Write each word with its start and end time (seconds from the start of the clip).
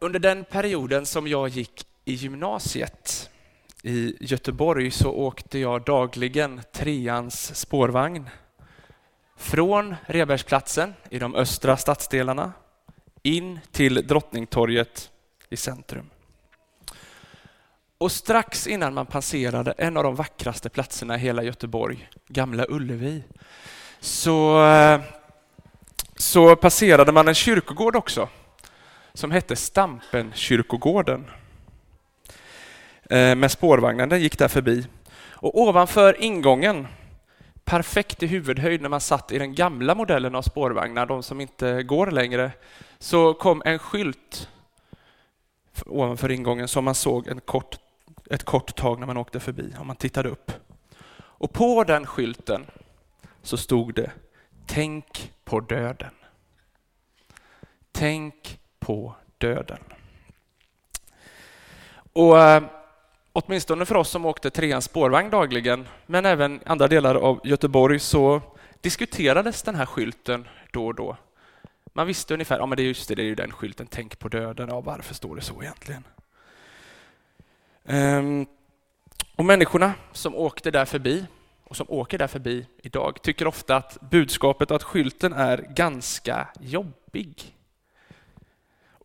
Under 0.00 0.18
den 0.18 0.44
perioden 0.44 1.06
som 1.06 1.28
jag 1.28 1.48
gick 1.48 1.86
i 2.04 2.12
gymnasiet 2.12 3.30
i 3.82 4.16
Göteborg 4.20 4.90
så 4.90 5.10
åkte 5.10 5.58
jag 5.58 5.84
dagligen 5.84 6.60
treans 6.72 7.56
spårvagn 7.56 8.30
från 9.36 9.96
Rebergsplatsen 10.06 10.94
i 11.10 11.18
de 11.18 11.34
östra 11.34 11.76
stadsdelarna 11.76 12.52
in 13.22 13.60
till 13.72 14.06
Drottningtorget 14.06 15.10
i 15.50 15.56
centrum. 15.56 16.10
Och 17.98 18.12
strax 18.12 18.66
innan 18.66 18.94
man 18.94 19.06
passerade 19.06 19.72
en 19.72 19.96
av 19.96 20.02
de 20.02 20.14
vackraste 20.14 20.68
platserna 20.68 21.16
i 21.16 21.18
hela 21.18 21.42
Göteborg, 21.42 22.08
Gamla 22.28 22.66
Ullevi, 22.68 23.22
så, 24.00 24.66
eh, 24.66 25.00
så 26.16 26.56
passerade 26.56 27.12
man 27.12 27.28
en 27.28 27.34
kyrkogård 27.34 27.96
också 27.96 28.28
som 29.12 29.30
hette 29.30 29.56
Stampenkyrkogården. 29.56 31.30
Eh, 33.10 33.34
med 33.34 33.50
spårvagnen, 33.50 34.08
den 34.08 34.20
gick 34.20 34.38
där 34.38 34.48
förbi. 34.48 34.86
Och 35.40 35.60
ovanför 35.60 36.22
ingången, 36.22 36.86
perfekt 37.64 38.22
i 38.22 38.26
huvudhöjd 38.26 38.82
när 38.82 38.88
man 38.88 39.00
satt 39.00 39.32
i 39.32 39.38
den 39.38 39.54
gamla 39.54 39.94
modellen 39.94 40.34
av 40.34 40.42
spårvagnar, 40.42 41.06
de 41.06 41.22
som 41.22 41.40
inte 41.40 41.82
går 41.82 42.10
längre, 42.10 42.50
så 42.98 43.34
kom 43.34 43.62
en 43.64 43.78
skylt 43.78 44.48
ovanför 45.86 46.30
ingången 46.30 46.68
som 46.68 46.84
man 46.84 46.94
såg 46.94 47.28
en 47.28 47.40
kort, 47.40 47.78
ett 48.30 48.44
kort 48.44 48.76
tag 48.76 48.98
när 48.98 49.06
man 49.06 49.16
åkte 49.16 49.40
förbi, 49.40 49.74
om 49.80 49.86
man 49.86 49.96
tittade 49.96 50.28
upp. 50.28 50.52
Och 51.18 51.52
på 51.52 51.84
den 51.84 52.06
skylten 52.06 52.66
så 53.42 53.56
stod 53.56 53.94
det 53.94 54.10
Tänk 54.66 55.32
på 55.44 55.60
döden. 55.60 56.10
Tänk 57.92 58.60
på 58.88 59.14
döden. 59.38 59.78
Och 62.12 62.38
eh, 62.38 62.62
åtminstone 63.32 63.86
för 63.86 63.94
oss 63.94 64.10
som 64.10 64.26
åkte 64.26 64.50
treans 64.50 64.84
spårvagn 64.84 65.30
dagligen, 65.30 65.88
men 66.06 66.26
även 66.26 66.60
andra 66.66 66.88
delar 66.88 67.14
av 67.14 67.40
Göteborg, 67.44 67.98
så 67.98 68.42
diskuterades 68.80 69.62
den 69.62 69.74
här 69.74 69.86
skylten 69.86 70.48
då 70.72 70.86
och 70.86 70.94
då. 70.94 71.16
Man 71.92 72.06
visste 72.06 72.34
ungefär, 72.34 72.58
ja 72.58 72.66
men 72.66 72.76
det 72.76 72.82
är 72.82 72.84
just 72.84 73.08
det, 73.08 73.14
det 73.14 73.22
är 73.22 73.26
ju 73.26 73.34
den 73.34 73.52
skylten, 73.52 73.86
tänk 73.90 74.18
på 74.18 74.28
döden, 74.28 74.68
ja 74.68 74.80
varför 74.80 75.14
står 75.14 75.36
det 75.36 75.42
så 75.42 75.62
egentligen? 75.62 76.04
Ehm, 77.84 78.46
och 79.36 79.44
människorna 79.44 79.92
som 80.12 80.34
åkte 80.34 80.70
där 80.70 80.84
förbi 80.84 81.26
och 81.64 81.76
som 81.76 81.86
åker 81.90 82.18
där 82.18 82.26
förbi 82.26 82.66
idag 82.82 83.22
tycker 83.22 83.46
ofta 83.46 83.76
att 83.76 83.98
budskapet 84.10 84.70
att 84.70 84.82
skylten 84.82 85.32
är 85.32 85.58
ganska 85.58 86.48
jobbig. 86.60 87.57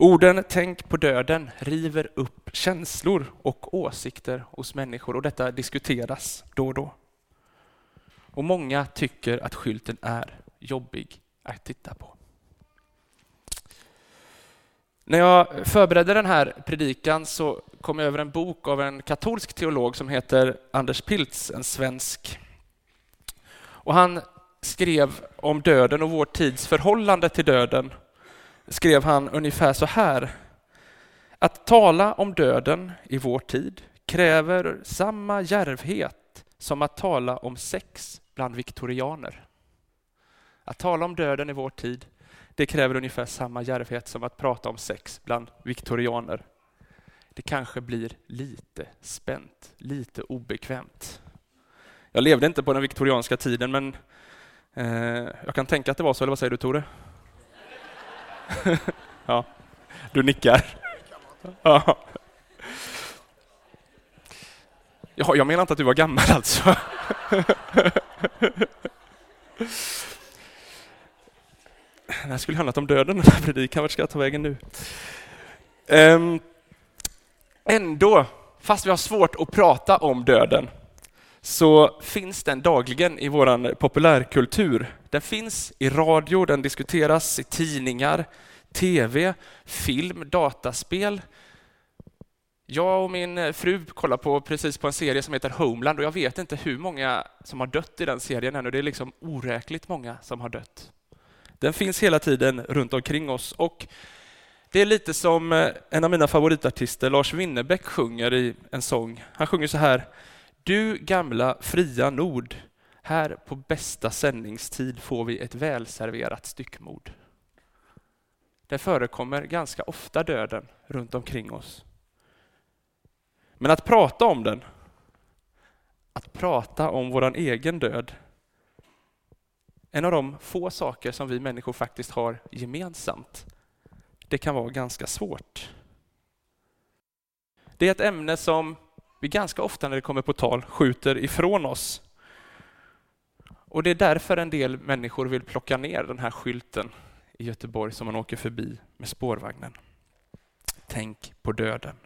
Orden 0.04 0.44
”tänk 0.48 0.88
på 0.88 0.96
döden” 0.96 1.50
river 1.58 2.08
upp 2.14 2.50
känslor 2.52 3.32
och 3.42 3.74
åsikter 3.74 4.44
hos 4.50 4.74
människor 4.74 5.16
och 5.16 5.22
detta 5.22 5.50
diskuteras 5.50 6.44
då 6.54 6.66
och 6.66 6.74
då. 6.74 6.94
Och 8.30 8.44
många 8.44 8.86
tycker 8.86 9.44
att 9.44 9.54
skylten 9.54 9.96
är 10.02 10.40
jobbig 10.58 11.20
att 11.42 11.64
titta 11.64 11.94
på. 11.94 12.16
När 15.04 15.18
jag 15.18 15.66
förberedde 15.66 16.14
den 16.14 16.26
här 16.26 16.62
predikan 16.66 17.26
så 17.26 17.62
kom 17.80 17.98
jag 17.98 18.06
över 18.06 18.18
en 18.18 18.30
bok 18.30 18.68
av 18.68 18.80
en 18.80 19.02
katolsk 19.02 19.54
teolog 19.54 19.96
som 19.96 20.08
heter 20.08 20.56
Anders 20.72 21.00
Piltz, 21.00 21.50
en 21.50 21.64
svensk. 21.64 22.40
Och 23.56 23.94
han 23.94 24.20
skrev 24.60 25.10
om 25.36 25.62
döden 25.62 26.02
och 26.02 26.10
vår 26.10 26.24
tids 26.24 26.66
förhållande 26.66 27.28
till 27.28 27.44
döden 27.44 27.92
skrev 28.68 29.04
han 29.04 29.28
ungefär 29.28 29.72
så 29.72 29.86
här. 29.86 30.30
Att 31.38 31.66
tala 31.66 32.12
om 32.12 32.34
döden 32.34 32.92
i 33.04 33.18
vår 33.18 33.38
tid 33.38 33.82
kräver 34.06 34.80
samma 34.82 35.42
järvhet 35.42 36.44
som 36.58 36.82
att 36.82 36.96
tala 36.96 37.36
om 37.36 37.56
sex 37.56 38.20
bland 38.34 38.56
viktorianer. 38.56 39.46
Att 40.64 40.78
tala 40.78 41.04
om 41.04 41.14
döden 41.14 41.50
i 41.50 41.52
vår 41.52 41.70
tid, 41.70 42.06
det 42.54 42.66
kräver 42.66 42.94
ungefär 42.94 43.24
samma 43.24 43.62
järvhet 43.62 44.08
som 44.08 44.22
att 44.22 44.36
prata 44.36 44.68
om 44.68 44.76
sex 44.76 45.20
bland 45.24 45.50
viktorianer. 45.64 46.46
Det 47.34 47.42
kanske 47.42 47.80
blir 47.80 48.12
lite 48.26 48.86
spänt, 49.00 49.72
lite 49.76 50.22
obekvämt. 50.22 51.22
Jag 52.12 52.24
levde 52.24 52.46
inte 52.46 52.62
på 52.62 52.72
den 52.72 52.82
viktorianska 52.82 53.36
tiden, 53.36 53.70
men 53.70 53.96
eh, 54.74 55.28
jag 55.44 55.54
kan 55.54 55.66
tänka 55.66 55.90
att 55.90 55.96
det 55.96 56.02
var 56.02 56.14
så, 56.14 56.24
eller 56.24 56.30
vad 56.30 56.38
säger 56.38 56.50
du 56.50 56.56
Tore? 56.56 56.82
ja, 59.26 59.44
du 60.12 60.22
nickar. 60.22 60.64
Ja. 61.62 61.96
jag 65.14 65.46
menar 65.46 65.60
inte 65.60 65.72
att 65.72 65.78
du 65.78 65.84
var 65.84 65.94
gammal 65.94 66.24
alltså. 66.30 66.76
Det 72.06 72.30
här 72.30 72.38
skulle 72.38 72.56
handlat 72.56 72.78
om 72.78 72.86
döden, 72.86 73.16
den 73.16 73.32
här 73.32 73.40
predikan. 73.40 73.82
Vart 73.82 73.90
ska 73.90 74.02
jag 74.02 74.10
ta 74.10 74.18
vägen 74.18 74.42
nu? 74.42 74.56
Ehm, 75.86 76.40
ändå, 77.64 78.26
fast 78.60 78.86
vi 78.86 78.90
har 78.90 78.96
svårt 78.96 79.34
att 79.38 79.50
prata 79.50 79.96
om 79.96 80.24
döden, 80.24 80.68
så 81.44 82.00
finns 82.00 82.44
den 82.44 82.62
dagligen 82.62 83.18
i 83.18 83.28
vår 83.28 83.74
populärkultur. 83.74 84.94
Den 85.10 85.20
finns 85.20 85.72
i 85.78 85.88
radio, 85.88 86.44
den 86.44 86.62
diskuteras 86.62 87.38
i 87.38 87.44
tidningar, 87.44 88.24
tv, 88.72 89.34
film, 89.64 90.30
dataspel. 90.30 91.20
Jag 92.66 93.04
och 93.04 93.10
min 93.10 93.54
fru 93.54 93.84
kollar 93.84 94.16
på 94.16 94.40
precis 94.40 94.78
på 94.78 94.86
en 94.86 94.92
serie 94.92 95.22
som 95.22 95.34
heter 95.34 95.50
Homeland 95.50 95.98
och 95.98 96.04
jag 96.04 96.12
vet 96.12 96.38
inte 96.38 96.56
hur 96.56 96.78
många 96.78 97.26
som 97.44 97.60
har 97.60 97.66
dött 97.66 98.00
i 98.00 98.04
den 98.04 98.20
serien 98.20 98.56
ännu. 98.56 98.70
Det 98.70 98.78
är 98.78 98.82
liksom 98.82 99.12
oräkligt 99.20 99.88
många 99.88 100.16
som 100.22 100.40
har 100.40 100.48
dött. 100.48 100.92
Den 101.58 101.72
finns 101.72 102.02
hela 102.02 102.18
tiden 102.18 102.60
runt 102.60 102.92
omkring 102.92 103.30
oss 103.30 103.52
och 103.52 103.86
det 104.72 104.80
är 104.80 104.86
lite 104.86 105.14
som 105.14 105.52
eh, 105.52 105.68
en 105.90 106.04
av 106.04 106.10
mina 106.10 106.26
favoritartister, 106.26 107.10
Lars 107.10 107.34
Winnerbäck, 107.34 107.84
sjunger 107.84 108.34
i 108.34 108.54
en 108.70 108.82
sång. 108.82 109.24
Han 109.32 109.46
sjunger 109.46 109.66
så 109.66 109.78
här 109.78 110.04
du 110.64 110.98
gamla 110.98 111.56
fria 111.60 112.10
Nord, 112.10 112.54
här 113.02 113.36
på 113.46 113.56
bästa 113.56 114.10
sändningstid 114.10 114.98
får 114.98 115.24
vi 115.24 115.38
ett 115.38 115.54
välserverat 115.54 116.46
styckmord. 116.46 117.12
Det 118.66 118.78
förekommer 118.78 119.42
ganska 119.42 119.82
ofta 119.82 120.22
döden 120.22 120.68
runt 120.86 121.14
omkring 121.14 121.52
oss. 121.52 121.84
Men 123.58 123.70
att 123.70 123.84
prata 123.84 124.24
om 124.24 124.42
den, 124.42 124.64
att 126.12 126.32
prata 126.32 126.90
om 126.90 127.10
vår 127.10 127.36
egen 127.36 127.78
död, 127.78 128.12
en 129.90 130.04
av 130.04 130.12
de 130.12 130.38
få 130.38 130.70
saker 130.70 131.12
som 131.12 131.28
vi 131.28 131.40
människor 131.40 131.72
faktiskt 131.72 132.10
har 132.10 132.38
gemensamt, 132.50 133.46
det 134.28 134.38
kan 134.38 134.54
vara 134.54 134.70
ganska 134.70 135.06
svårt. 135.06 135.70
Det 137.76 137.86
är 137.86 137.90
ett 137.90 138.00
ämne 138.00 138.36
som 138.36 138.76
vi 139.24 139.28
ganska 139.28 139.62
ofta 139.62 139.88
när 139.88 139.96
det 139.96 140.02
kommer 140.02 140.22
på 140.22 140.32
tal 140.32 140.62
skjuter 140.62 141.18
ifrån 141.18 141.66
oss. 141.66 142.02
Och 143.48 143.82
det 143.82 143.90
är 143.90 143.94
därför 143.94 144.36
en 144.36 144.50
del 144.50 144.78
människor 144.78 145.26
vill 145.26 145.42
plocka 145.42 145.76
ner 145.76 146.02
den 146.02 146.18
här 146.18 146.30
skylten 146.30 146.90
i 147.38 147.44
Göteborg 147.44 147.92
som 147.92 148.06
man 148.06 148.16
åker 148.16 148.36
förbi 148.36 148.78
med 148.96 149.08
spårvagnen. 149.08 149.76
Tänk 150.86 151.32
på 151.42 151.52
döden. 151.52 151.96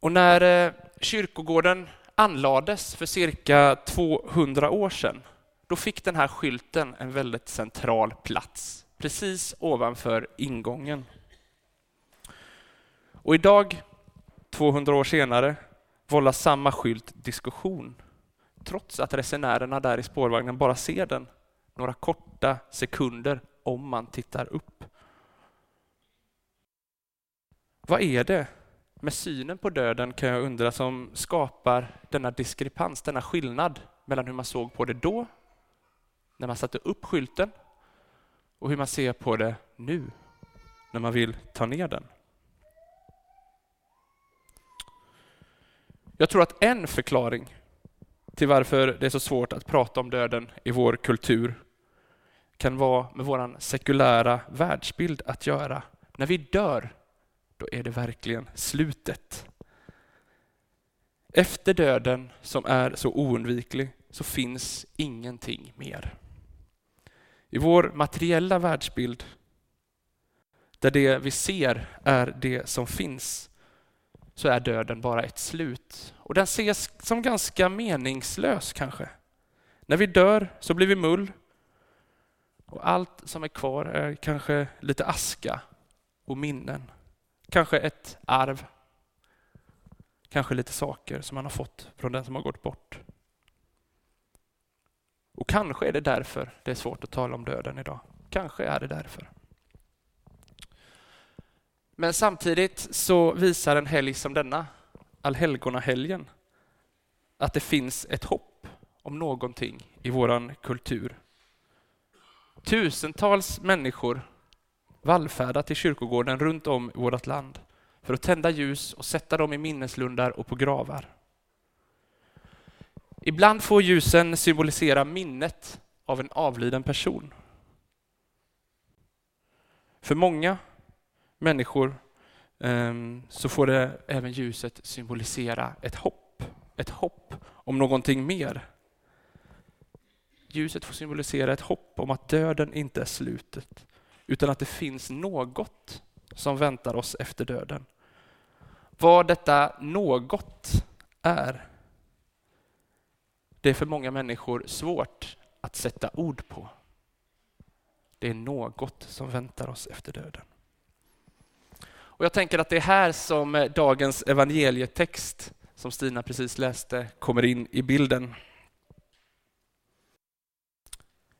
Och 0.00 0.12
när 0.12 0.66
eh, 0.66 0.72
kyrkogården 1.00 1.88
anlades 2.14 2.96
för 2.96 3.06
cirka 3.06 3.76
200 3.86 4.70
år 4.70 4.90
sedan, 4.90 5.22
då 5.66 5.76
fick 5.76 6.04
den 6.04 6.16
här 6.16 6.28
skylten 6.28 6.94
en 6.98 7.12
väldigt 7.12 7.48
central 7.48 8.14
plats, 8.22 8.86
precis 8.98 9.54
ovanför 9.58 10.26
ingången. 10.38 11.04
Och 13.12 13.34
idag 13.34 13.82
200 14.50 14.94
år 14.94 15.04
senare 15.04 15.56
vållar 16.08 16.32
samma 16.32 16.72
skylt 16.72 17.12
diskussion, 17.14 17.94
trots 18.64 19.00
att 19.00 19.14
resenärerna 19.14 19.80
där 19.80 19.98
i 19.98 20.02
spårvagnen 20.02 20.58
bara 20.58 20.74
ser 20.74 21.06
den 21.06 21.26
några 21.74 21.92
korta 21.94 22.58
sekunder 22.70 23.40
om 23.62 23.88
man 23.88 24.06
tittar 24.06 24.52
upp. 24.52 24.84
Vad 27.80 28.00
är 28.00 28.24
det 28.24 28.46
med 29.00 29.12
synen 29.12 29.58
på 29.58 29.70
döden 29.70 30.12
kan 30.12 30.28
jag 30.28 30.44
undra 30.44 30.72
som 30.72 31.10
skapar 31.14 32.00
denna 32.10 32.30
diskrepans, 32.30 33.02
denna 33.02 33.22
skillnad 33.22 33.80
mellan 34.04 34.26
hur 34.26 34.32
man 34.32 34.44
såg 34.44 34.74
på 34.74 34.84
det 34.84 34.94
då, 34.94 35.26
när 36.36 36.46
man 36.46 36.56
satte 36.56 36.78
upp 36.78 37.04
skylten, 37.04 37.50
och 38.58 38.70
hur 38.70 38.76
man 38.76 38.86
ser 38.86 39.12
på 39.12 39.36
det 39.36 39.54
nu, 39.76 40.10
när 40.92 41.00
man 41.00 41.12
vill 41.12 41.36
ta 41.54 41.66
ner 41.66 41.88
den. 41.88 42.04
Jag 46.20 46.30
tror 46.30 46.42
att 46.42 46.64
en 46.64 46.86
förklaring 46.86 47.56
till 48.34 48.48
varför 48.48 48.86
det 49.00 49.06
är 49.06 49.10
så 49.10 49.20
svårt 49.20 49.52
att 49.52 49.66
prata 49.66 50.00
om 50.00 50.10
döden 50.10 50.50
i 50.64 50.70
vår 50.70 50.96
kultur 50.96 51.54
kan 52.56 52.76
vara 52.76 53.06
med 53.14 53.26
vår 53.26 53.56
sekulära 53.58 54.40
världsbild 54.50 55.22
att 55.26 55.46
göra. 55.46 55.82
När 56.16 56.26
vi 56.26 56.36
dör, 56.36 56.94
då 57.56 57.68
är 57.72 57.82
det 57.82 57.90
verkligen 57.90 58.48
slutet. 58.54 59.46
Efter 61.32 61.74
döden, 61.74 62.30
som 62.42 62.64
är 62.64 62.94
så 62.94 63.10
oundviklig, 63.10 63.90
så 64.10 64.24
finns 64.24 64.86
ingenting 64.96 65.72
mer. 65.76 66.14
I 67.50 67.58
vår 67.58 67.92
materiella 67.94 68.58
världsbild, 68.58 69.24
där 70.78 70.90
det 70.90 71.18
vi 71.18 71.30
ser 71.30 71.86
är 72.04 72.36
det 72.40 72.68
som 72.68 72.86
finns, 72.86 73.47
så 74.38 74.48
är 74.48 74.60
döden 74.60 75.00
bara 75.00 75.22
ett 75.22 75.38
slut. 75.38 76.14
Och 76.16 76.34
den 76.34 76.44
ses 76.44 76.90
som 76.98 77.22
ganska 77.22 77.68
meningslös 77.68 78.72
kanske. 78.72 79.08
När 79.80 79.96
vi 79.96 80.06
dör 80.06 80.54
så 80.60 80.74
blir 80.74 80.86
vi 80.86 80.96
mull 80.96 81.32
och 82.66 82.88
allt 82.88 83.22
som 83.24 83.44
är 83.44 83.48
kvar 83.48 83.84
är 83.84 84.14
kanske 84.14 84.68
lite 84.80 85.06
aska 85.06 85.60
och 86.24 86.38
minnen. 86.38 86.90
Kanske 87.48 87.78
ett 87.78 88.18
arv. 88.26 88.66
Kanske 90.28 90.54
lite 90.54 90.72
saker 90.72 91.20
som 91.20 91.34
man 91.34 91.44
har 91.44 91.50
fått 91.50 91.90
från 91.96 92.12
den 92.12 92.24
som 92.24 92.34
har 92.34 92.42
gått 92.42 92.62
bort. 92.62 93.00
Och 95.34 95.48
kanske 95.48 95.88
är 95.88 95.92
det 95.92 96.00
därför 96.00 96.50
det 96.62 96.70
är 96.70 96.74
svårt 96.74 97.04
att 97.04 97.10
tala 97.10 97.34
om 97.34 97.44
döden 97.44 97.78
idag. 97.78 98.00
Kanske 98.30 98.64
är 98.64 98.80
det 98.80 98.86
därför. 98.86 99.37
Men 102.00 102.12
samtidigt 102.12 102.88
så 102.90 103.32
visar 103.32 103.76
en 103.76 103.86
helg 103.86 104.14
som 104.14 104.34
denna, 104.34 104.66
allhelgonahelgen, 105.20 106.30
att 107.38 107.52
det 107.52 107.60
finns 107.60 108.06
ett 108.10 108.24
hopp 108.24 108.66
om 109.02 109.18
någonting 109.18 109.78
i 110.02 110.10
vår 110.10 110.54
kultur. 110.62 111.18
Tusentals 112.62 113.60
människor 113.60 114.20
vallfärdar 115.02 115.62
till 115.62 115.76
kyrkogården 115.76 116.38
runt 116.38 116.66
om 116.66 116.90
i 116.90 116.98
vårt 116.98 117.26
land 117.26 117.58
för 118.02 118.14
att 118.14 118.22
tända 118.22 118.50
ljus 118.50 118.92
och 118.92 119.04
sätta 119.04 119.36
dem 119.36 119.52
i 119.52 119.58
minneslundar 119.58 120.38
och 120.38 120.46
på 120.46 120.54
gravar. 120.54 121.14
Ibland 123.22 123.62
får 123.62 123.82
ljusen 123.82 124.36
symbolisera 124.36 125.04
minnet 125.04 125.80
av 126.04 126.20
en 126.20 126.28
avliden 126.32 126.82
person. 126.82 127.34
För 130.00 130.14
många 130.14 130.58
människor 131.38 131.94
ehm, 132.60 133.22
så 133.28 133.48
får 133.48 133.66
det 133.66 134.00
även 134.06 134.32
ljuset 134.32 134.80
symbolisera 134.82 135.74
ett 135.82 135.94
hopp. 135.94 136.42
Ett 136.76 136.90
hopp 136.90 137.34
om 137.46 137.78
någonting 137.78 138.26
mer. 138.26 138.68
Ljuset 140.48 140.84
får 140.84 140.94
symbolisera 140.94 141.52
ett 141.52 141.60
hopp 141.60 142.00
om 142.00 142.10
att 142.10 142.28
döden 142.28 142.74
inte 142.74 143.00
är 143.00 143.04
slutet, 143.04 143.86
utan 144.26 144.50
att 144.50 144.58
det 144.58 144.64
finns 144.64 145.10
något 145.10 146.02
som 146.32 146.56
väntar 146.56 146.96
oss 146.96 147.16
efter 147.20 147.44
döden. 147.44 147.84
Vad 148.90 149.26
detta 149.26 149.76
något 149.80 150.84
är, 151.22 151.68
det 153.60 153.70
är 153.70 153.74
för 153.74 153.86
många 153.86 154.10
människor 154.10 154.62
svårt 154.66 155.36
att 155.60 155.76
sätta 155.76 156.10
ord 156.14 156.48
på. 156.48 156.68
Det 158.18 158.28
är 158.28 158.34
något 158.34 159.02
som 159.02 159.30
väntar 159.30 159.68
oss 159.68 159.86
efter 159.86 160.12
döden. 160.12 160.44
Och 162.18 162.24
jag 162.24 162.32
tänker 162.32 162.58
att 162.58 162.68
det 162.68 162.76
är 162.76 162.80
här 162.80 163.12
som 163.12 163.54
eh, 163.54 163.64
dagens 163.64 164.24
evangelietext, 164.26 165.52
som 165.74 165.90
Stina 165.90 166.22
precis 166.22 166.58
läste, 166.58 167.06
kommer 167.18 167.44
in 167.44 167.68
i 167.70 167.82
bilden. 167.82 168.34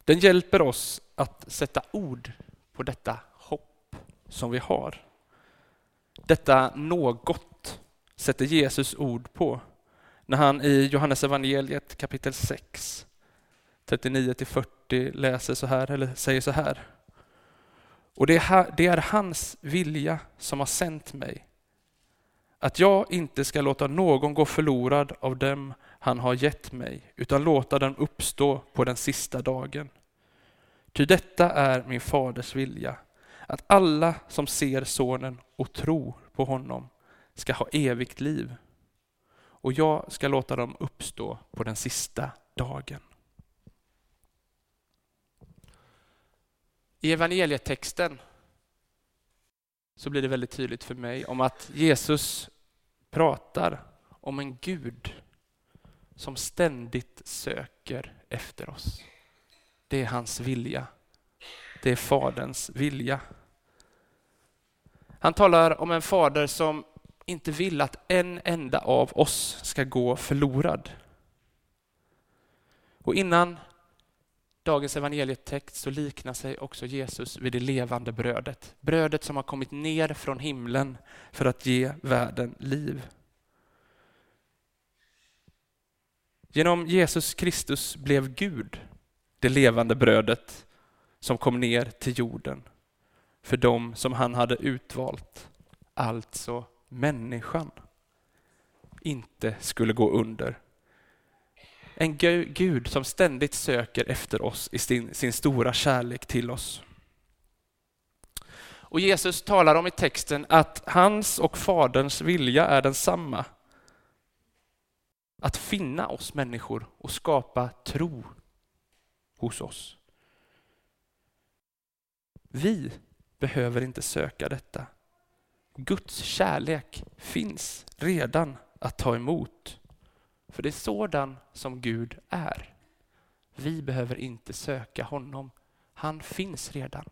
Den 0.04 0.18
hjälper 0.18 0.62
oss 0.62 1.00
att 1.14 1.44
sätta 1.52 1.82
ord 1.90 2.32
på 2.72 2.82
detta 2.82 3.20
hopp 3.32 3.96
som 4.28 4.50
vi 4.50 4.58
har. 4.58 5.04
Detta 6.26 6.72
något 6.74 7.80
sätter 8.16 8.44
Jesus 8.44 8.94
ord 8.94 9.32
på 9.32 9.60
när 10.26 10.38
han 10.38 10.62
i 10.62 10.86
Johannes 10.92 11.24
evangeliet 11.24 11.96
kapitel 11.96 12.32
6, 12.32 13.06
39-40 13.86 15.12
läser 15.12 15.54
så 15.54 15.66
här, 15.66 15.90
eller 15.90 16.14
säger 16.14 16.40
så 16.40 16.50
här. 16.50 16.97
Och 18.14 18.26
det 18.26 18.36
är, 18.36 18.74
det 18.76 18.86
är 18.86 19.04
hans 19.10 19.56
vilja 19.60 20.18
som 20.38 20.58
har 20.58 20.66
sänt 20.66 21.12
mig, 21.12 21.48
att 22.58 22.78
jag 22.78 23.12
inte 23.12 23.44
ska 23.44 23.60
låta 23.60 23.86
någon 23.86 24.34
gå 24.34 24.44
förlorad 24.44 25.12
av 25.20 25.36
dem 25.36 25.74
han 25.84 26.18
har 26.18 26.34
gett 26.34 26.72
mig, 26.72 27.12
utan 27.16 27.44
låta 27.44 27.78
dem 27.78 27.94
uppstå 27.98 28.60
på 28.72 28.84
den 28.84 28.96
sista 28.96 29.42
dagen. 29.42 29.88
Ty 30.92 31.04
detta 31.04 31.50
är 31.50 31.84
min 31.86 32.00
faders 32.00 32.54
vilja, 32.54 32.96
att 33.46 33.64
alla 33.66 34.14
som 34.28 34.46
ser 34.46 34.84
sonen 34.84 35.40
och 35.56 35.72
tror 35.72 36.14
på 36.32 36.44
honom 36.44 36.88
ska 37.34 37.52
ha 37.52 37.68
evigt 37.72 38.20
liv. 38.20 38.54
Och 39.38 39.72
jag 39.72 40.12
ska 40.12 40.28
låta 40.28 40.56
dem 40.56 40.76
uppstå 40.80 41.38
på 41.50 41.64
den 41.64 41.76
sista 41.76 42.30
dagen. 42.56 43.00
I 47.00 47.12
evangelietexten 47.12 48.20
så 49.96 50.10
blir 50.10 50.22
det 50.22 50.28
väldigt 50.28 50.50
tydligt 50.50 50.84
för 50.84 50.94
mig 50.94 51.24
om 51.24 51.40
att 51.40 51.70
Jesus 51.74 52.50
pratar 53.10 53.82
om 54.08 54.38
en 54.38 54.56
Gud 54.60 55.14
som 56.16 56.36
ständigt 56.36 57.22
söker 57.24 58.22
efter 58.28 58.70
oss. 58.70 59.02
Det 59.88 60.02
är 60.02 60.06
hans 60.06 60.40
vilja. 60.40 60.86
Det 61.82 61.90
är 61.90 61.96
Faderns 61.96 62.70
vilja. 62.70 63.20
Han 65.20 65.34
talar 65.34 65.80
om 65.80 65.90
en 65.90 66.02
fader 66.02 66.46
som 66.46 66.84
inte 67.24 67.50
vill 67.50 67.80
att 67.80 67.96
en 68.08 68.40
enda 68.44 68.78
av 68.78 69.12
oss 69.14 69.60
ska 69.62 69.84
gå 69.84 70.16
förlorad. 70.16 70.90
Och 73.04 73.14
innan 73.14 73.58
dagens 74.68 74.96
evangelietext 74.96 75.76
så 75.76 75.90
liknar 75.90 76.32
sig 76.32 76.58
också 76.58 76.86
Jesus 76.86 77.38
vid 77.38 77.52
det 77.52 77.60
levande 77.60 78.12
brödet. 78.12 78.74
Brödet 78.80 79.24
som 79.24 79.36
har 79.36 79.42
kommit 79.42 79.70
ner 79.70 80.08
från 80.08 80.38
himlen 80.38 80.98
för 81.32 81.44
att 81.44 81.66
ge 81.66 81.92
världen 82.02 82.54
liv. 82.58 83.08
Genom 86.48 86.86
Jesus 86.86 87.34
Kristus 87.34 87.96
blev 87.96 88.34
Gud 88.34 88.80
det 89.38 89.48
levande 89.48 89.94
brödet 89.94 90.66
som 91.20 91.38
kom 91.38 91.60
ner 91.60 91.84
till 91.84 92.18
jorden 92.18 92.62
för 93.42 93.56
dem 93.56 93.94
som 93.94 94.12
han 94.12 94.34
hade 94.34 94.54
utvalt, 94.54 95.48
alltså 95.94 96.64
människan, 96.88 97.70
inte 99.00 99.56
skulle 99.60 99.92
gå 99.92 100.10
under. 100.10 100.58
En 102.00 102.16
Gud 102.54 102.88
som 102.88 103.04
ständigt 103.04 103.54
söker 103.54 104.10
efter 104.10 104.42
oss 104.42 104.68
i 104.72 104.78
sin, 104.78 105.14
sin 105.14 105.32
stora 105.32 105.72
kärlek 105.72 106.26
till 106.26 106.50
oss. 106.50 106.82
Och 108.62 109.00
Jesus 109.00 109.42
talar 109.42 109.74
om 109.74 109.86
i 109.86 109.90
texten 109.90 110.46
att 110.48 110.82
hans 110.86 111.38
och 111.38 111.58
Faderns 111.58 112.20
vilja 112.20 112.66
är 112.66 112.82
densamma. 112.82 113.44
Att 115.42 115.56
finna 115.56 116.08
oss 116.08 116.34
människor 116.34 116.88
och 116.98 117.10
skapa 117.10 117.68
tro 117.84 118.24
hos 119.38 119.60
oss. 119.60 119.96
Vi 122.48 122.92
behöver 123.38 123.80
inte 123.80 124.02
söka 124.02 124.48
detta. 124.48 124.86
Guds 125.76 126.16
kärlek 126.16 127.04
finns 127.16 127.86
redan 127.96 128.56
att 128.78 128.98
ta 128.98 129.16
emot. 129.16 129.80
För 130.48 130.62
det 130.62 130.68
är 130.68 130.72
sådan 130.72 131.36
som 131.52 131.80
Gud 131.80 132.18
är. 132.28 132.74
Vi 133.56 133.82
behöver 133.82 134.16
inte 134.16 134.52
söka 134.52 135.04
honom. 135.04 135.50
Han 135.94 136.20
finns 136.20 136.72
redan. 136.72 137.04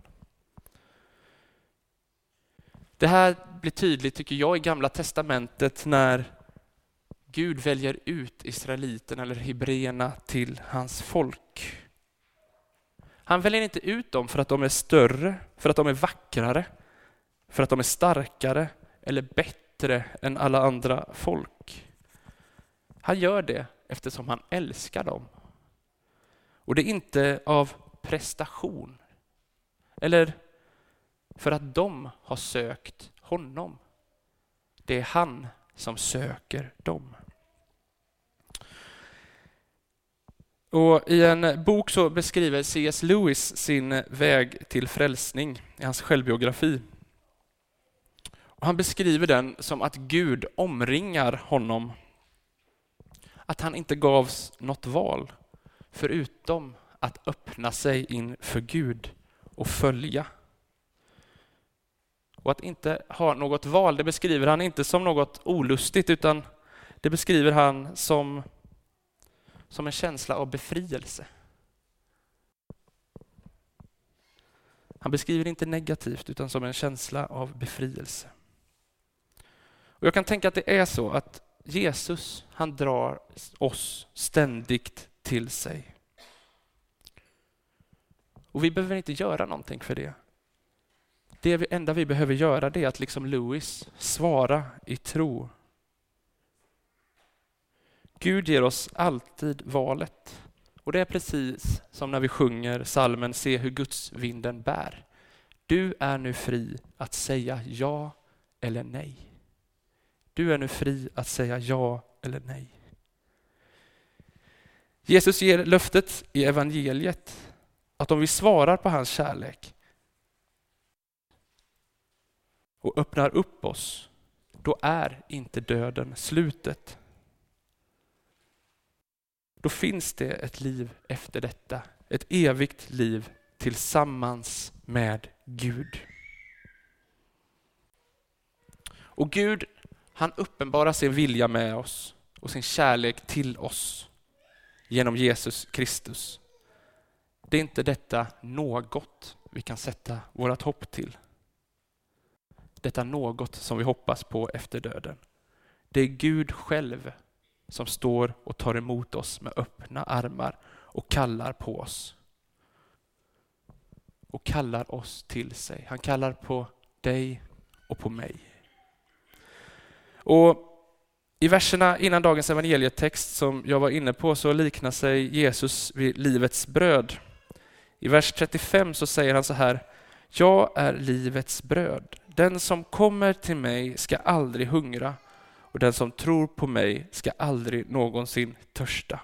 Det 2.96 3.06
här 3.06 3.36
blir 3.60 3.70
tydligt, 3.70 4.14
tycker 4.14 4.36
jag, 4.36 4.56
i 4.56 4.60
Gamla 4.60 4.88
Testamentet 4.88 5.86
när 5.86 6.24
Gud 7.26 7.58
väljer 7.58 7.98
ut 8.04 8.44
israeliterna 8.44 9.22
eller 9.22 9.34
hebreerna 9.34 10.10
till 10.10 10.60
hans 10.68 11.02
folk. 11.02 11.82
Han 13.08 13.40
väljer 13.40 13.62
inte 13.62 13.86
ut 13.90 14.12
dem 14.12 14.28
för 14.28 14.38
att 14.38 14.48
de 14.48 14.62
är 14.62 14.68
större, 14.68 15.34
för 15.56 15.70
att 15.70 15.76
de 15.76 15.86
är 15.86 15.92
vackrare, 15.92 16.66
för 17.48 17.62
att 17.62 17.70
de 17.70 17.78
är 17.78 17.82
starkare 17.82 18.68
eller 19.02 19.22
bättre 19.22 20.04
än 20.22 20.36
alla 20.36 20.58
andra 20.62 21.04
folk. 21.12 21.85
Han 23.06 23.18
gör 23.18 23.42
det 23.42 23.66
eftersom 23.88 24.28
han 24.28 24.42
älskar 24.50 25.04
dem. 25.04 25.28
Och 26.54 26.74
det 26.74 26.82
är 26.82 26.90
inte 26.90 27.40
av 27.46 27.72
prestation 28.02 28.98
eller 30.00 30.32
för 31.36 31.52
att 31.52 31.74
de 31.74 32.10
har 32.22 32.36
sökt 32.36 33.12
honom. 33.20 33.78
Det 34.84 34.98
är 34.98 35.02
han 35.02 35.46
som 35.74 35.96
söker 35.96 36.72
dem. 36.76 37.16
Och 40.70 41.08
I 41.08 41.24
en 41.24 41.64
bok 41.64 41.90
så 41.90 42.10
beskriver 42.10 42.62
C.S. 42.62 43.02
Lewis 43.02 43.56
sin 43.56 44.02
väg 44.10 44.68
till 44.68 44.88
frälsning 44.88 45.62
i 45.76 45.84
hans 45.84 46.00
självbiografi. 46.02 46.80
Han 48.60 48.76
beskriver 48.76 49.26
den 49.26 49.56
som 49.58 49.82
att 49.82 49.96
Gud 49.96 50.44
omringar 50.54 51.42
honom. 51.44 51.92
Att 53.46 53.60
han 53.60 53.74
inte 53.74 53.96
gavs 53.96 54.52
något 54.58 54.86
val 54.86 55.32
förutom 55.90 56.74
att 56.98 57.28
öppna 57.28 57.72
sig 57.72 58.04
inför 58.04 58.60
Gud 58.60 59.14
och 59.54 59.66
följa. 59.66 60.26
Och 62.36 62.50
att 62.50 62.60
inte 62.60 63.02
ha 63.08 63.34
något 63.34 63.66
val, 63.66 63.96
det 63.96 64.04
beskriver 64.04 64.46
han 64.46 64.60
inte 64.60 64.84
som 64.84 65.04
något 65.04 65.40
olustigt, 65.44 66.10
utan 66.10 66.42
det 67.00 67.10
beskriver 67.10 67.52
han 67.52 67.96
som, 67.96 68.42
som 69.68 69.86
en 69.86 69.92
känsla 69.92 70.36
av 70.36 70.50
befrielse. 70.50 71.26
Han 75.00 75.10
beskriver 75.10 75.44
det 75.44 75.50
inte 75.50 75.66
negativt, 75.66 76.30
utan 76.30 76.50
som 76.50 76.64
en 76.64 76.72
känsla 76.72 77.26
av 77.26 77.58
befrielse. 77.58 78.28
Och 79.98 80.06
Jag 80.06 80.14
kan 80.14 80.24
tänka 80.24 80.48
att 80.48 80.54
det 80.54 80.76
är 80.78 80.84
så 80.84 81.10
att 81.10 81.42
Jesus, 81.68 82.44
han 82.50 82.76
drar 82.76 83.20
oss 83.58 84.06
ständigt 84.14 85.08
till 85.22 85.50
sig. 85.50 85.94
Och 88.52 88.64
vi 88.64 88.70
behöver 88.70 88.96
inte 88.96 89.12
göra 89.12 89.46
någonting 89.46 89.80
för 89.80 89.94
det. 89.94 90.12
Det 91.40 91.72
enda 91.72 91.92
vi 91.92 92.06
behöver 92.06 92.34
göra 92.34 92.70
det 92.70 92.84
är 92.84 92.88
att 92.88 93.00
liksom 93.00 93.26
Louis 93.26 93.88
svara 93.98 94.64
i 94.86 94.96
tro. 94.96 95.48
Gud 98.18 98.48
ger 98.48 98.62
oss 98.62 98.88
alltid 98.92 99.62
valet. 99.64 100.42
Och 100.82 100.92
det 100.92 101.00
är 101.00 101.04
precis 101.04 101.82
som 101.90 102.10
när 102.10 102.20
vi 102.20 102.28
sjunger 102.28 102.84
salmen 102.84 103.34
Se 103.34 103.56
hur 103.58 103.70
Guds 103.70 104.12
vinden 104.12 104.62
bär. 104.62 105.04
Du 105.66 105.94
är 106.00 106.18
nu 106.18 106.32
fri 106.32 106.76
att 106.96 107.14
säga 107.14 107.60
ja 107.66 108.10
eller 108.60 108.84
nej. 108.84 109.35
Du 110.36 110.54
är 110.54 110.58
nu 110.58 110.68
fri 110.68 111.08
att 111.14 111.28
säga 111.28 111.58
ja 111.58 112.02
eller 112.22 112.40
nej. 112.40 112.66
Jesus 115.02 115.42
ger 115.42 115.64
löftet 115.64 116.24
i 116.32 116.44
evangeliet 116.44 117.52
att 117.96 118.10
om 118.10 118.20
vi 118.20 118.26
svarar 118.26 118.76
på 118.76 118.88
hans 118.88 119.08
kärlek 119.08 119.74
och 122.80 122.98
öppnar 122.98 123.34
upp 123.34 123.64
oss, 123.64 124.10
då 124.52 124.78
är 124.82 125.22
inte 125.28 125.60
döden 125.60 126.16
slutet. 126.16 126.98
Då 129.54 129.68
finns 129.68 130.14
det 130.14 130.30
ett 130.32 130.60
liv 130.60 130.90
efter 131.08 131.40
detta, 131.40 131.82
ett 132.08 132.26
evigt 132.28 132.90
liv 132.90 133.30
tillsammans 133.56 134.72
med 134.84 135.28
Gud. 135.44 136.00
Och 139.16 139.30
Gud, 139.32 139.64
han 140.18 140.32
uppenbarar 140.36 140.92
sin 140.92 141.12
vilja 141.12 141.48
med 141.48 141.76
oss 141.76 142.14
och 142.40 142.50
sin 142.50 142.62
kärlek 142.62 143.26
till 143.26 143.58
oss 143.58 144.08
genom 144.88 145.16
Jesus 145.16 145.64
Kristus. 145.64 146.40
Det 147.48 147.56
är 147.56 147.60
inte 147.60 147.82
detta 147.82 148.26
något 148.40 149.36
vi 149.50 149.62
kan 149.62 149.76
sätta 149.76 150.20
vårt 150.32 150.62
hopp 150.62 150.90
till. 150.90 151.16
Detta 152.80 153.04
något 153.04 153.54
som 153.54 153.78
vi 153.78 153.84
hoppas 153.84 154.24
på 154.24 154.50
efter 154.54 154.80
döden. 154.80 155.16
Det 155.88 156.00
är 156.00 156.06
Gud 156.06 156.52
själv 156.52 157.12
som 157.68 157.86
står 157.86 158.34
och 158.44 158.56
tar 158.56 158.74
emot 158.74 159.14
oss 159.14 159.40
med 159.40 159.52
öppna 159.56 160.02
armar 160.02 160.58
och 160.66 161.08
kallar 161.08 161.52
på 161.52 161.80
oss. 161.80 162.16
Och 164.30 164.44
kallar 164.44 164.94
oss 164.94 165.22
till 165.22 165.54
sig. 165.54 165.86
Han 165.88 165.98
kallar 165.98 166.32
på 166.32 166.66
dig 167.00 167.42
och 167.88 167.98
på 167.98 168.10
mig. 168.10 168.55
Och 170.26 170.56
I 171.40 171.48
verserna 171.48 171.98
innan 171.98 172.22
dagens 172.22 172.50
evangelietext 172.50 173.36
som 173.36 173.62
jag 173.66 173.80
var 173.80 173.90
inne 173.90 174.12
på 174.12 174.34
så 174.34 174.52
liknar 174.52 174.90
sig 174.90 175.36
Jesus 175.36 175.92
vid 175.94 176.18
livets 176.18 176.66
bröd. 176.66 177.16
I 178.00 178.08
vers 178.08 178.32
35 178.32 178.94
så 178.94 179.06
säger 179.06 179.34
han 179.34 179.44
så 179.44 179.54
här, 179.54 179.82
jag 180.28 180.70
är 180.76 180.92
livets 180.92 181.62
bröd. 181.62 182.16
Den 182.26 182.60
som 182.60 182.84
kommer 182.84 183.32
till 183.32 183.56
mig 183.56 183.98
ska 183.98 184.16
aldrig 184.16 184.66
hungra 184.66 185.14
och 185.58 185.78
den 185.78 185.92
som 185.92 186.10
tror 186.10 186.46
på 186.46 186.66
mig 186.66 187.08
ska 187.10 187.30
aldrig 187.38 187.90
någonsin 187.90 188.56
törsta. 188.72 189.20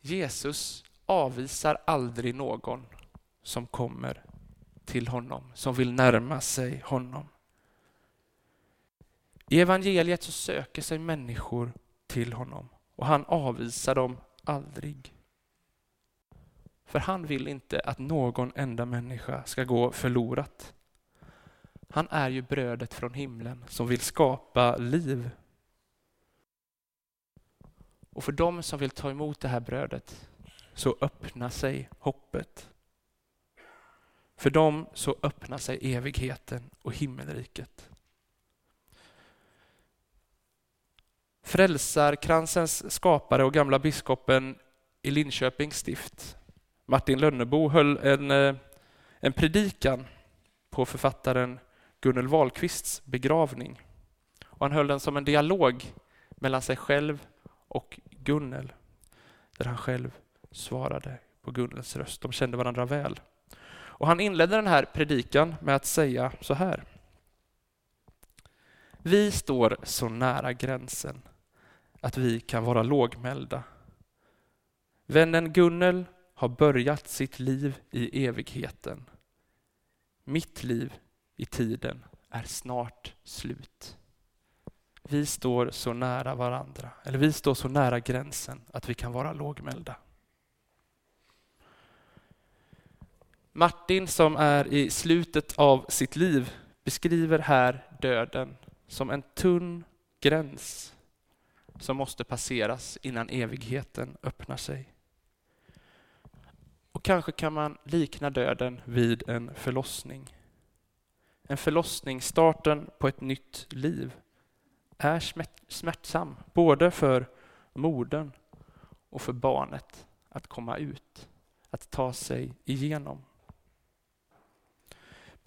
Jesus 0.00 0.84
avvisar 1.06 1.78
aldrig 1.84 2.34
någon 2.34 2.86
som 3.42 3.66
kommer 3.66 4.29
till 4.90 5.08
honom, 5.08 5.42
som 5.54 5.74
vill 5.74 5.92
närma 5.92 6.40
sig 6.40 6.82
honom. 6.84 7.28
I 9.48 9.60
evangeliet 9.60 10.22
så 10.22 10.32
söker 10.32 10.82
sig 10.82 10.98
människor 10.98 11.72
till 12.06 12.32
honom 12.32 12.68
och 12.96 13.06
han 13.06 13.24
avvisar 13.24 13.94
dem 13.94 14.16
aldrig. 14.44 15.14
För 16.84 16.98
han 16.98 17.26
vill 17.26 17.48
inte 17.48 17.80
att 17.80 17.98
någon 17.98 18.52
enda 18.54 18.84
människa 18.84 19.44
ska 19.44 19.64
gå 19.64 19.92
förlorat. 19.92 20.74
Han 21.90 22.08
är 22.10 22.28
ju 22.28 22.42
brödet 22.42 22.94
från 22.94 23.14
himlen 23.14 23.64
som 23.68 23.86
vill 23.86 24.00
skapa 24.00 24.76
liv. 24.76 25.30
Och 28.10 28.24
för 28.24 28.32
dem 28.32 28.62
som 28.62 28.78
vill 28.78 28.90
ta 28.90 29.10
emot 29.10 29.40
det 29.40 29.48
här 29.48 29.60
brödet 29.60 30.28
så 30.74 30.96
öppnar 31.00 31.48
sig 31.48 31.88
hoppet. 31.98 32.70
För 34.40 34.50
dem 34.50 34.86
så 34.94 35.16
öppnar 35.22 35.58
sig 35.58 35.94
evigheten 35.94 36.70
och 36.82 36.94
himmelriket. 36.94 37.90
Frälsarkransens 41.42 42.92
skapare 42.92 43.44
och 43.44 43.52
gamla 43.52 43.78
biskopen 43.78 44.58
i 45.02 45.10
Linköpings 45.10 45.76
stift, 45.76 46.36
Martin 46.86 47.18
Lönnebo, 47.18 47.68
höll 47.68 47.96
en, 47.98 48.30
eh, 48.30 48.54
en 49.20 49.32
predikan 49.32 50.06
på 50.70 50.86
författaren 50.86 51.58
Gunnel 52.00 52.28
Wahlqvists 52.28 53.04
begravning. 53.04 53.80
Och 54.46 54.66
han 54.66 54.72
höll 54.72 54.86
den 54.86 55.00
som 55.00 55.16
en 55.16 55.24
dialog 55.24 55.94
mellan 56.30 56.62
sig 56.62 56.76
själv 56.76 57.26
och 57.68 58.00
Gunnel, 58.10 58.72
där 59.58 59.64
han 59.64 59.78
själv 59.78 60.12
svarade 60.50 61.18
på 61.42 61.50
Gunnels 61.50 61.96
röst. 61.96 62.20
De 62.20 62.32
kände 62.32 62.56
varandra 62.56 62.84
väl. 62.84 63.20
Och 64.00 64.06
han 64.06 64.20
inledde 64.20 64.56
den 64.56 64.66
här 64.66 64.84
predikan 64.84 65.54
med 65.60 65.76
att 65.76 65.84
säga 65.84 66.32
så 66.40 66.54
här. 66.54 66.84
Vi 68.98 69.30
står 69.30 69.76
så 69.82 70.08
nära 70.08 70.52
gränsen 70.52 71.22
att 72.00 72.16
vi 72.16 72.40
kan 72.40 72.64
vara 72.64 72.82
lågmälda. 72.82 73.62
Vännen 75.06 75.52
Gunnel 75.52 76.04
har 76.34 76.48
börjat 76.48 77.08
sitt 77.08 77.38
liv 77.38 77.80
i 77.90 78.26
evigheten. 78.26 79.10
Mitt 80.24 80.64
liv 80.64 80.92
i 81.36 81.46
tiden 81.46 82.04
är 82.30 82.42
snart 82.42 83.14
slut. 83.24 83.98
Vi 85.02 85.26
står 85.26 85.70
så 85.70 85.92
nära 85.92 86.34
varandra, 86.34 86.90
eller 87.02 87.18
vi 87.18 87.32
står 87.32 87.54
så 87.54 87.68
nära 87.68 88.00
gränsen 88.00 88.60
att 88.72 88.88
vi 88.88 88.94
kan 88.94 89.12
vara 89.12 89.32
lågmälda. 89.32 89.96
Martin 93.60 94.06
som 94.06 94.36
är 94.36 94.66
i 94.66 94.90
slutet 94.90 95.58
av 95.58 95.84
sitt 95.88 96.16
liv 96.16 96.52
beskriver 96.84 97.38
här 97.38 97.84
döden 98.00 98.56
som 98.86 99.10
en 99.10 99.22
tunn 99.22 99.84
gräns 100.20 100.94
som 101.80 101.96
måste 101.96 102.24
passeras 102.24 102.98
innan 103.02 103.28
evigheten 103.28 104.16
öppnar 104.22 104.56
sig. 104.56 104.92
Och 106.92 107.04
kanske 107.04 107.32
kan 107.32 107.52
man 107.52 107.78
likna 107.84 108.30
döden 108.30 108.80
vid 108.84 109.28
en 109.28 109.54
förlossning. 109.54 110.36
En 111.42 111.56
förlossning, 111.56 112.20
starten 112.20 112.90
på 112.98 113.08
ett 113.08 113.20
nytt 113.20 113.66
liv, 113.70 114.12
är 114.98 115.20
smärtsam 115.68 116.36
både 116.54 116.90
för 116.90 117.28
modern 117.72 118.32
och 119.10 119.22
för 119.22 119.32
barnet 119.32 120.06
att 120.28 120.46
komma 120.46 120.76
ut, 120.76 121.28
att 121.70 121.90
ta 121.90 122.12
sig 122.12 122.54
igenom. 122.64 123.24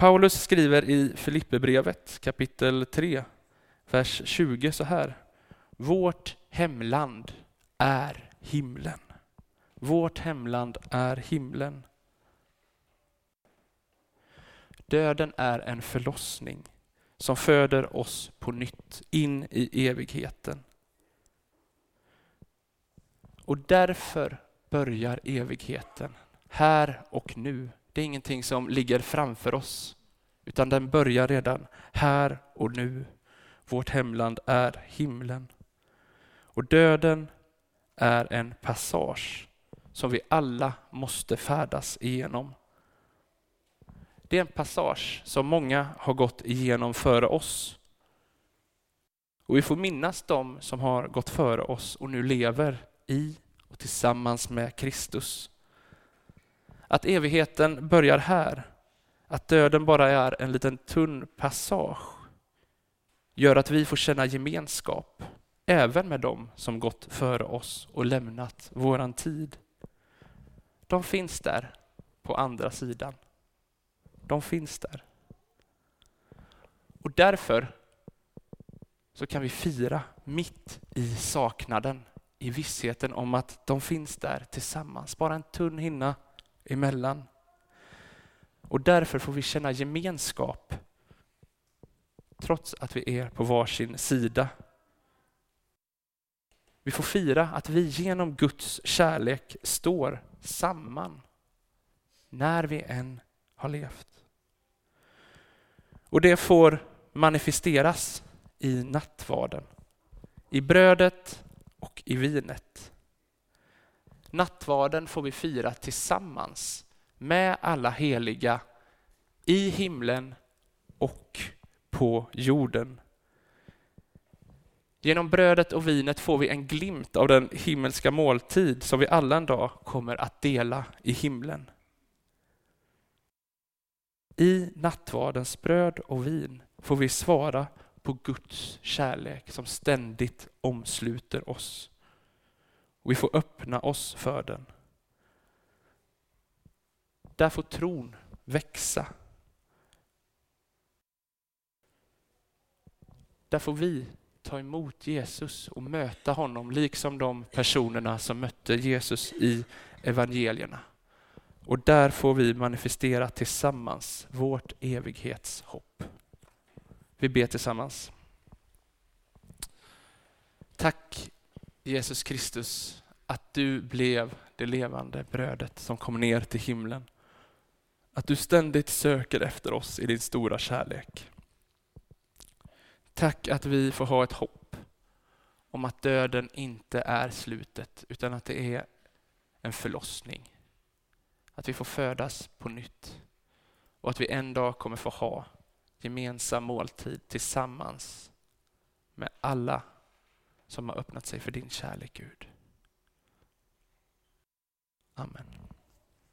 Paulus 0.04 0.34
skriver 0.34 0.90
i 0.90 1.14
Filipperbrevet 1.16 2.20
kapitel 2.22 2.86
3, 2.86 3.24
vers 3.92 4.22
20 4.26 4.72
så 4.72 4.84
här. 4.84 5.18
Vårt 5.78 6.38
hemland 6.50 7.32
är 7.78 8.30
himlen. 8.40 9.00
Vårt 9.74 10.20
hemland 10.20 10.78
är 10.92 11.16
himlen. 11.16 11.84
Döden 14.86 15.34
är 15.38 15.60
en 15.60 15.82
förlossning 15.82 16.64
som 17.18 17.36
föder 17.36 17.98
oss 17.98 18.32
på 18.40 18.52
nytt 18.52 19.02
in 19.12 19.48
i 19.52 19.88
evigheten. 19.88 20.64
Och 23.46 23.58
därför 23.58 24.38
börjar 24.70 25.20
evigheten 25.24 26.16
här 26.50 27.02
och 27.10 27.38
nu. 27.38 27.70
Det 27.94 28.02
är 28.02 28.06
ingenting 28.06 28.44
som 28.44 28.70
ligger 28.70 29.00
framför 29.00 29.54
oss 29.54 29.98
utan 30.46 30.70
den 30.70 30.90
börjar 30.90 31.28
redan 31.28 31.68
här 31.94 32.38
och 32.56 32.76
nu. 32.76 33.06
Vårt 33.70 33.90
hemland 33.90 34.40
är 34.46 34.84
himlen. 34.88 35.48
Och 36.44 36.64
döden 36.66 37.28
är 37.96 38.34
en 38.34 38.54
passage 38.62 39.48
som 39.92 40.12
vi 40.12 40.22
alla 40.30 40.74
måste 40.90 41.38
färdas 41.38 41.98
igenom. 42.02 42.54
Det 44.22 44.38
är 44.38 44.42
en 44.42 44.48
passage 44.48 45.22
som 45.26 45.46
många 45.46 45.88
har 45.98 46.14
gått 46.14 46.42
igenom 46.46 46.94
före 46.94 47.28
oss. 47.28 47.80
Och 49.46 49.58
vi 49.58 49.62
får 49.62 49.76
minnas 49.76 50.22
dem 50.22 50.58
som 50.62 50.80
har 50.80 51.08
gått 51.08 51.30
före 51.30 51.62
oss 51.62 51.96
och 51.96 52.10
nu 52.10 52.24
lever 52.24 52.86
i 53.08 53.38
och 53.70 53.80
tillsammans 53.80 54.50
med 54.50 54.76
Kristus. 54.76 55.50
Att 56.88 57.06
evigheten 57.06 57.88
börjar 57.88 58.18
här, 58.18 58.64
att 59.28 59.48
döden 59.48 59.86
bara 59.86 60.10
är 60.10 60.42
en 60.42 60.52
liten 60.52 60.78
tunn 60.78 61.28
passage, 61.38 62.14
gör 63.36 63.56
att 63.56 63.72
vi 63.72 63.86
får 63.86 63.98
känna 63.98 64.26
gemenskap, 64.26 65.24
även 65.66 66.08
med 66.08 66.20
dem 66.20 66.50
som 66.56 66.80
gått 66.80 67.08
före 67.10 67.44
oss 67.44 67.88
och 67.94 68.06
lämnat 68.06 68.70
våran 68.74 69.14
tid. 69.14 69.58
De 70.88 71.04
finns 71.04 71.40
där 71.40 71.74
på 72.22 72.36
andra 72.36 72.72
sidan. 72.72 73.14
De 74.14 74.42
finns 74.42 74.80
där. 74.80 75.04
Och 77.04 77.12
därför 77.12 77.76
så 79.14 79.28
kan 79.28 79.42
vi 79.42 79.50
fira 79.50 80.02
mitt 80.24 80.82
i 80.96 81.16
saknaden, 81.16 82.04
i 82.40 82.50
vissheten 82.50 83.14
om 83.14 83.34
att 83.34 83.68
de 83.68 83.82
finns 83.82 84.18
där 84.18 84.46
tillsammans, 84.52 85.18
bara 85.18 85.36
en 85.36 85.44
tunn 85.44 85.78
hinna 85.78 86.16
emellan. 86.66 87.24
Och 88.62 88.82
därför 88.82 89.20
får 89.20 89.34
vi 89.34 89.42
känna 89.42 89.72
gemenskap 89.72 90.76
trots 92.38 92.76
att 92.80 92.96
vi 92.96 93.18
är 93.18 93.30
på 93.30 93.44
varsin 93.44 93.98
sida. 93.98 94.50
Vi 96.84 96.92
får 96.92 97.04
fira 97.04 97.48
att 97.48 97.70
vi 97.70 97.82
genom 97.82 98.36
Guds 98.36 98.82
kärlek 98.84 99.56
står 99.64 100.24
samman 100.42 101.22
när 102.30 102.64
vi 102.64 102.82
än 102.82 103.22
har 103.56 103.70
levt. 103.70 104.08
Och 106.10 106.22
det 106.22 106.38
får 106.38 106.86
manifesteras 107.14 108.24
i 108.60 108.84
nattvarden, 108.84 109.64
i 110.50 110.62
brödet 110.62 111.44
och 111.80 112.04
i 112.06 112.16
vinet. 112.16 112.93
Nattvarden 114.34 115.08
får 115.08 115.22
vi 115.22 115.32
fira 115.32 115.74
tillsammans 115.74 116.86
med 117.18 117.58
alla 117.62 117.90
heliga 117.90 118.62
i 119.46 119.70
himlen 119.70 120.36
och 120.98 121.40
på 121.90 122.30
jorden. 122.34 123.02
Genom 125.02 125.30
brödet 125.30 125.74
och 125.74 125.88
vinet 125.88 126.20
får 126.20 126.38
vi 126.38 126.48
en 126.48 126.68
glimt 126.68 127.16
av 127.16 127.28
den 127.28 127.50
himmelska 127.52 128.12
måltid 128.12 128.84
som 128.84 129.00
vi 129.00 129.08
alla 129.08 129.38
en 129.38 129.46
dag 129.46 129.72
kommer 129.84 130.22
att 130.22 130.42
dela 130.42 130.86
i 131.04 131.12
himlen. 131.12 131.70
I 134.38 134.70
nattvardens 134.76 135.62
bröd 135.62 136.00
och 136.00 136.28
vin 136.28 136.64
får 136.78 136.96
vi 136.96 137.10
svara 137.10 137.68
på 138.02 138.18
Guds 138.24 138.80
kärlek 138.82 139.52
som 139.52 139.66
ständigt 139.66 140.48
omsluter 140.62 141.50
oss. 141.50 141.90
Och 143.04 143.12
vi 143.12 143.16
får 143.16 143.30
öppna 143.36 143.80
oss 143.80 144.14
för 144.14 144.44
den. 144.44 144.66
Där 147.36 147.50
får 147.50 147.64
tron 147.64 148.16
växa. 148.46 149.06
Där 153.50 153.60
får 153.60 153.74
vi 153.74 154.06
ta 154.42 154.60
emot 154.60 155.08
Jesus 155.08 155.68
och 155.68 155.84
möta 155.84 156.32
honom, 156.32 156.72
liksom 156.72 157.18
de 157.18 157.44
personerna 157.44 158.20
som 158.20 158.40
mötte 158.40 158.76
Jesus 158.76 159.34
i 159.34 159.66
evangelierna. 160.02 160.80
Och 161.66 161.80
där 161.80 162.10
får 162.10 162.34
vi 162.34 162.54
manifestera 162.54 163.30
tillsammans 163.30 164.28
vårt 164.32 164.74
evighetshopp. 164.80 166.04
Vi 167.18 167.30
ber 167.30 167.48
tillsammans. 167.48 168.12
Tack 170.76 171.32
Jesus 171.84 172.24
Kristus 172.24 173.04
att 173.26 173.54
du 173.54 173.82
blev 173.82 174.36
det 174.56 174.66
levande 174.66 175.24
brödet 175.32 175.80
som 175.80 175.98
kom 175.98 176.20
ner 176.20 176.42
till 176.42 176.60
himlen. 176.60 177.10
Att 178.14 178.28
du 178.28 178.36
ständigt 178.36 178.90
söker 178.90 179.40
efter 179.40 179.74
oss 179.74 180.00
i 180.00 180.06
din 180.06 180.20
stora 180.20 180.58
kärlek. 180.58 181.30
Tack 183.14 183.48
att 183.48 183.66
vi 183.66 183.92
får 183.92 184.06
ha 184.06 184.24
ett 184.24 184.32
hopp 184.32 184.76
om 185.72 185.86
att 185.86 186.02
döden 186.02 186.50
inte 186.54 187.02
är 187.02 187.30
slutet 187.30 188.06
utan 188.10 188.34
att 188.34 188.46
det 188.46 188.76
är 188.76 188.86
en 189.62 189.74
förlossning. 189.74 190.52
Att 191.56 191.70
vi 191.70 191.74
får 191.74 191.86
födas 191.86 192.50
på 192.58 192.70
nytt 192.70 193.22
och 194.02 194.10
att 194.10 194.22
vi 194.22 194.32
en 194.32 194.54
dag 194.54 194.80
kommer 194.80 194.96
få 194.96 195.10
ha 195.10 195.46
gemensam 196.00 196.64
måltid 196.64 197.28
tillsammans 197.28 198.32
med 199.16 199.30
alla 199.42 199.82
som 200.74 200.90
har 200.90 200.98
öppnat 200.98 201.26
sig 201.26 201.40
för 201.40 201.52
din 201.52 201.70
kärlek, 201.70 202.14
Gud. 202.14 202.48
Amen. 205.14 205.63